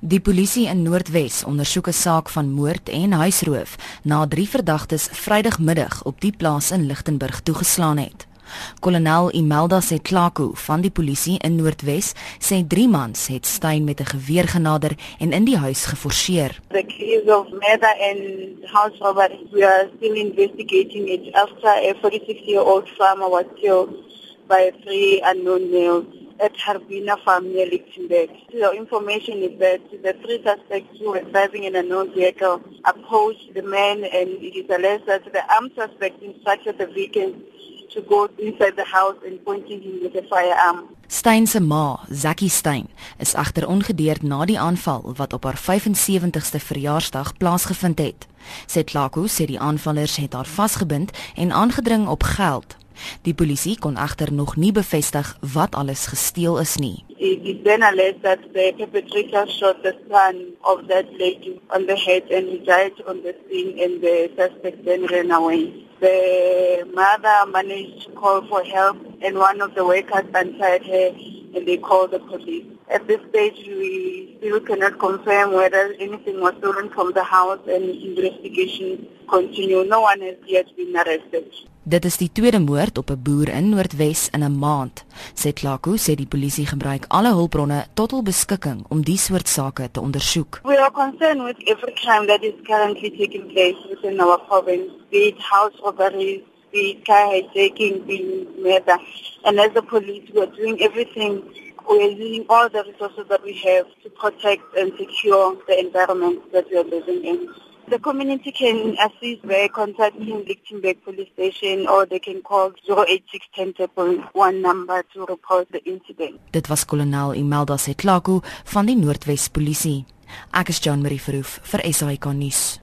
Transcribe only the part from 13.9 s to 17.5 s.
'n geweer genader en in die huis geforseer. The case of